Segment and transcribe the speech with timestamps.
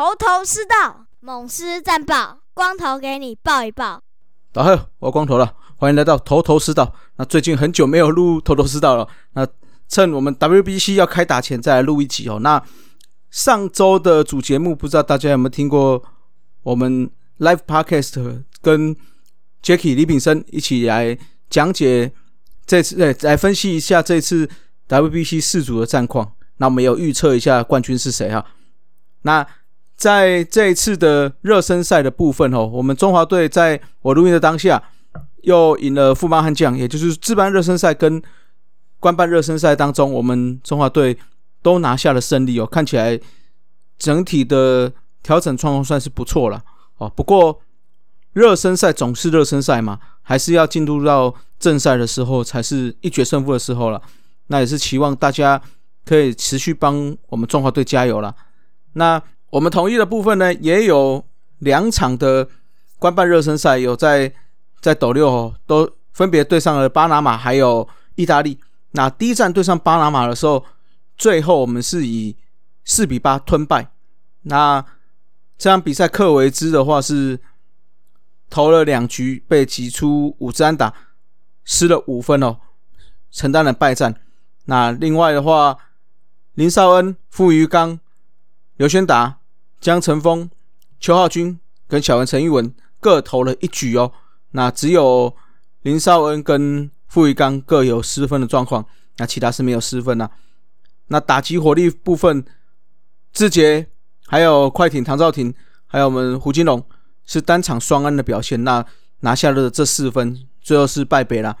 [0.00, 4.02] 头头是道，猛狮战报，光头给你报一报。
[4.50, 6.94] 大家好，我光头了，欢迎来到头头是道。
[7.16, 9.46] 那最近很久没有录头头是道了，那
[9.90, 12.38] 趁我们 WBC 要开打前再来录一集哦。
[12.40, 12.62] 那
[13.30, 16.02] 上周的主节目，不知道大家有没有听过？
[16.62, 18.96] 我们 Live Podcast 跟
[19.62, 21.18] Jackie 李炳生一起来
[21.50, 22.10] 讲解
[22.64, 24.48] 这次，对，来分析一下这次
[24.88, 26.32] WBC 四组的战况。
[26.56, 28.42] 那我们有预测一下冠军是谁哈？
[29.24, 29.46] 那
[30.00, 34.82] 在这一次的热身赛的部分哦，我们中华队在我录音的当下
[35.42, 38.22] 又赢了富邦悍将，也就是自办热身赛跟
[38.98, 41.18] 官办热身赛当中，我们中华队
[41.60, 42.64] 都拿下了胜利哦。
[42.64, 43.20] 看起来
[43.98, 44.90] 整体的
[45.22, 46.64] 调整状况算是不错了
[46.96, 47.12] 哦。
[47.14, 47.60] 不过
[48.32, 54.00] 热身赛总是热身赛嘛，还是要进入到正赛的时候才是一决胜负的时候了。
[54.46, 55.60] 那也是期望大家。
[56.02, 58.34] 可以持续帮我们中华队加油了。
[58.94, 61.24] 那我们同意的部分呢，也有
[61.58, 62.48] 两场的
[62.98, 64.32] 官办热身赛，有在
[64.80, 68.58] 在斗六哦都分别对上了巴拿马还有意大利。
[68.92, 70.64] 那第一站对上巴拿马的时候，
[71.16, 72.36] 最后我们是以
[72.84, 73.90] 四比八吞败。
[74.42, 74.84] 那
[75.58, 77.38] 这场比赛克维兹的话是
[78.48, 80.94] 投了两局被挤出五支安打，
[81.64, 82.56] 失了五分哦，
[83.30, 84.14] 承担了败战。
[84.64, 85.76] 那另外的话。
[86.54, 88.00] 林少恩、傅余刚、
[88.76, 89.38] 刘轩达、
[89.80, 90.50] 江晨峰、
[91.00, 94.12] 邱浩军跟小文陈玉文各投了一局哦。
[94.50, 95.34] 那只有
[95.82, 98.84] 林少恩跟傅玉刚各有失分的状况，
[99.16, 100.28] 那其他是没有失分呐。
[101.08, 102.44] 那打击火力部分，
[103.32, 103.86] 志杰
[104.26, 105.54] 还有快艇唐兆廷，
[105.86, 106.84] 还有我们胡金龙
[107.24, 108.84] 是单场双安的表现，那
[109.20, 111.56] 拿下了这四分，最后是败北了。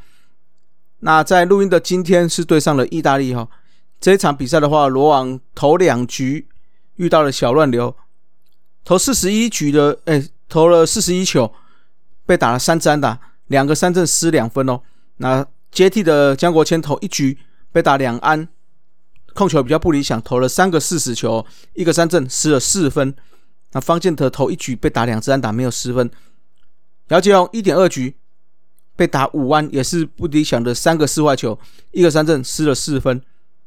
[1.00, 3.48] 那在录音的今天是对上了意大利哈。
[3.98, 6.46] 这一场比赛的话，罗网头两局
[6.96, 7.96] 遇到了小乱流，
[8.84, 11.52] 投四十一局的，哎，投了四十一球，
[12.26, 14.80] 被打了三支打，两个三振失两分哦。
[15.18, 17.38] 那接替的江国谦投一局
[17.70, 18.48] 被打两安，
[19.34, 23.14] 控球比较不理想，投了三个四十球，一个三振失了四分。
[23.72, 26.10] 那方建德投一局被打两支安打，没有失分。
[27.08, 28.16] 姚杰龙一点二局
[28.96, 31.56] 被打五安，也是不理想的三个四坏球，
[31.92, 33.22] 一个三振失了四分。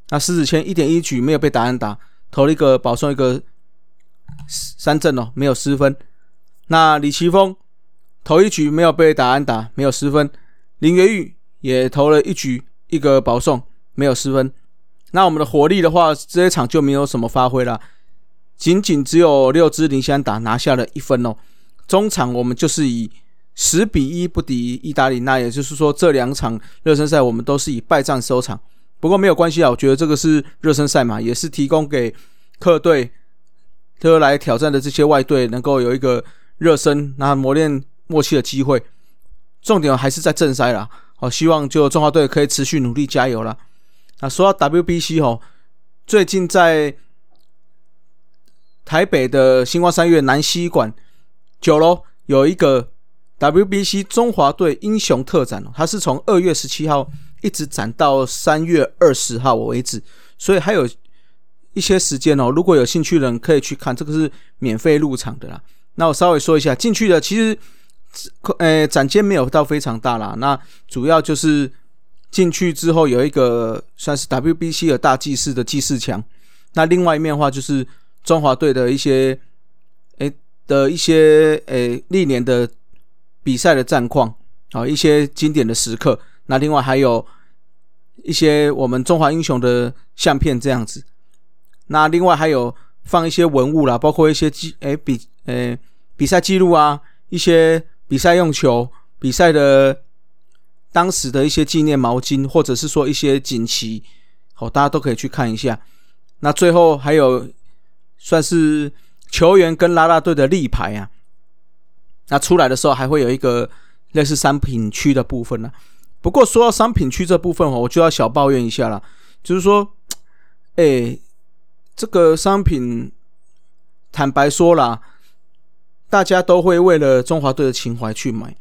[0.10, 1.98] 那狮子谦一点一局没有被打安打，
[2.30, 3.42] 投了一个保送一个
[4.54, 5.96] 三振哦，没有失分。
[6.68, 7.56] 那李奇峰
[8.24, 10.30] 投一局没有被打安打，没有失分。
[10.80, 13.64] 林元玉也投了一局一个保送，
[13.96, 14.52] 没有失分。
[15.12, 17.80] 那我们的火力的话，这一场就没有什么发挥了，
[18.58, 21.36] 仅仅只有六支零安打拿下了一分哦。
[21.88, 23.12] 中场我们就是以
[23.56, 28.60] 十比一不敌意大利，那也就是说这两场热身赛我们都是以败战收场。
[29.00, 32.16] 不过没有关系啊，我觉得这个是热身赛嘛，也是提供给
[32.58, 33.12] 客队
[34.04, 36.22] 特来挑战的这些外队能够有一个
[36.58, 38.84] 热身、那磨练默契的机会。
[39.62, 43.58] 重点还是在正赛啦，好，希望就中华队可以持续努力加油了。
[44.20, 45.40] 那说到 WBC 哦，
[46.06, 46.94] 最近在
[48.84, 50.94] 台北的星光三月南西馆
[51.62, 52.90] 九楼有一个
[53.40, 57.10] WBC 中华队英雄特展哦，它是从二月十七号。
[57.42, 60.02] 一直展到三月二十号为止，
[60.38, 60.88] 所以还有
[61.74, 62.50] 一些时间哦。
[62.50, 65.62] 如果有兴趣的人可以去看，这个是免费入场的啦。
[65.96, 67.58] 那我稍微说一下，进去的其实，
[68.58, 70.36] 呃，展间没有到非常大啦。
[70.38, 71.72] 那主要就是
[72.32, 76.24] 进去之后有一个算是 WBC 的大祭祀的祭祀墙。
[76.74, 77.86] 那另外一面的话就是
[78.24, 79.40] 中华队的一些，
[80.18, 80.34] 诶
[80.66, 82.68] 的一些诶历年的
[83.44, 84.34] 比赛的战况
[84.72, 86.20] 啊，一些经典的时刻。
[86.48, 87.24] 那另外还有
[88.24, 91.04] 一些我们中华英雄的相片这样子，
[91.88, 95.78] 那另外还有放一些文物啦，包括一些记诶比诶
[96.16, 97.00] 比赛记录啊，
[97.30, 98.90] 一些比赛用球、
[99.20, 100.02] 比赛的
[100.92, 104.04] 当时的一些纪念毛巾，或者是说一些锦旗，
[104.54, 105.80] 好，大家都可以去看一下。
[106.40, 107.48] 那最后还有
[108.18, 108.92] 算是
[109.30, 111.10] 球员跟啦啦队的立牌啊，
[112.30, 113.70] 那出来的时候还会有一个
[114.12, 115.72] 类似商品区的部分呢。
[116.22, 119.04] 不过说到商品区这部分哦，我就要小抱怨一下了，
[119.44, 119.94] 就是说，
[120.76, 121.18] 哎，
[121.96, 123.12] 这个商品，
[124.12, 125.02] 坦白说啦，
[126.10, 128.56] 大家都会为了中华队的情怀去买，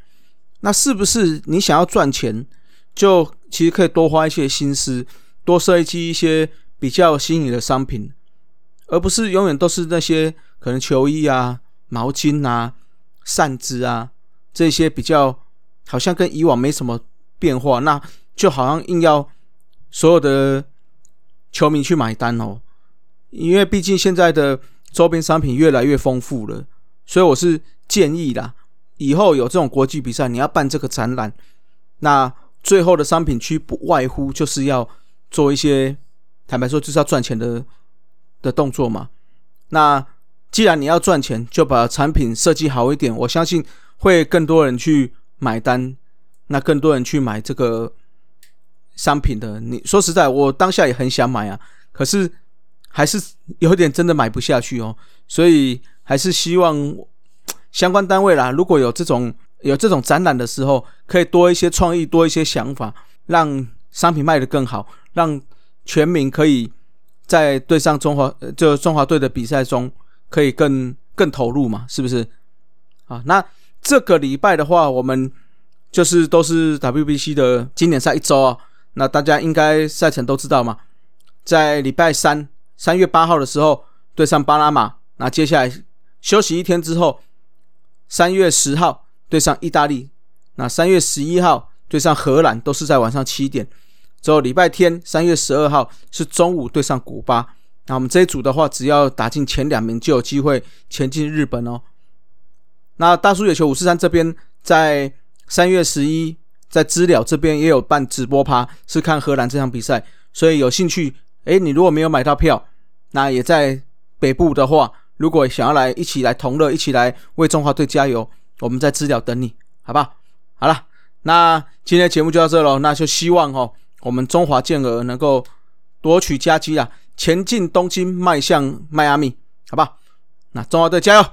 [0.61, 2.47] 那是不是你想要赚钱，
[2.95, 5.07] 就其实可以多花一些心思，
[5.45, 6.49] 多设计一些
[6.79, 8.13] 比较新颖的商品，
[8.87, 12.75] 而不是永远都是那些可能球衣啊、毛巾啊、
[13.25, 14.11] 扇子啊
[14.53, 15.39] 这些比较
[15.87, 17.01] 好像跟以往没什么。
[17.43, 18.01] 变化，那
[18.37, 19.29] 就好像硬要
[19.91, 20.65] 所有的
[21.51, 22.61] 球迷去买单哦，
[23.33, 26.65] 因为毕竟现在的周边商品越来越丰富了，
[27.07, 28.55] 所以我是建议啦，
[28.99, 31.33] 以后有这种国际比赛，你要办这个展览，
[32.01, 32.33] 那
[32.63, 34.87] 最后的商品区不外乎就是要
[35.31, 35.97] 做一些，
[36.47, 37.65] 坦白说就是要赚钱的
[38.43, 39.09] 的动作嘛。
[39.71, 40.07] 那
[40.51, 43.65] 既然你要赚钱，就把产品设计好一点，我相信
[43.97, 45.97] 会更多人去买单，
[46.49, 47.95] 那更多人去买这个
[48.95, 49.59] 商品的。
[49.59, 51.59] 你说实在，我当下也很想买啊，
[51.91, 52.31] 可是
[52.93, 53.21] 还是
[53.59, 54.97] 有点真的买不下去哦。
[55.27, 56.95] 所以还是希望
[57.73, 62.95] 相关单位啦，如果有这种有这种展览的时候，可以多一些创意，多一些想法，
[63.27, 65.41] 让商品卖得更好，让
[65.85, 66.71] 全民可以
[67.27, 69.91] 在对上中华就中华队的比赛中。
[70.33, 71.85] 可以更更投入嘛？
[71.87, 72.27] 是不是？
[73.05, 73.45] 啊，那
[73.83, 75.31] 这个礼拜的话，我们
[75.91, 78.57] 就是都是 WBC 的经典赛一周啊。
[78.95, 80.79] 那大家应该赛程都知道嘛？
[81.45, 82.49] 在礼拜三，
[82.83, 83.85] 三月八号的时候
[84.17, 85.73] 对上巴拿马，那接下来
[86.21, 87.21] 休息一天之后，
[88.09, 90.11] 三月十号对上意大利，
[90.57, 93.65] 那三月十一号对上荷兰，都是在晚上七点。
[94.21, 97.55] 之后礼拜天，三月十二号是中午对上古巴。
[97.87, 101.81] 那我们这一组的话，只要打进前两名，就有机会前进日本哦。
[102.97, 105.13] 那大叔野球五四三这边，在
[105.47, 106.37] 三月十一，
[106.69, 110.05] 在知了这边也有办直播趴，是看荷兰这场比赛。
[110.33, 111.15] 所以有兴趣，
[111.45, 112.67] 哎，你如果没有买到票，
[113.13, 113.81] 那也在
[114.19, 118.29] 北部的话，如果想要来一起来同乐，一起来为中华队加油，
[118.61, 119.99] 我们在知了等你，好不？
[119.99, 120.15] 好
[120.57, 120.85] 好了，
[121.23, 122.79] 那今天的节目就到这喽。
[122.79, 125.45] 那就希望哦，我们中华健儿能够
[126.01, 126.89] 夺取佳绩啊！
[127.17, 129.37] 前进东京，迈向迈阿密，
[129.69, 129.97] 好吧？
[130.53, 131.25] 那中华队加油！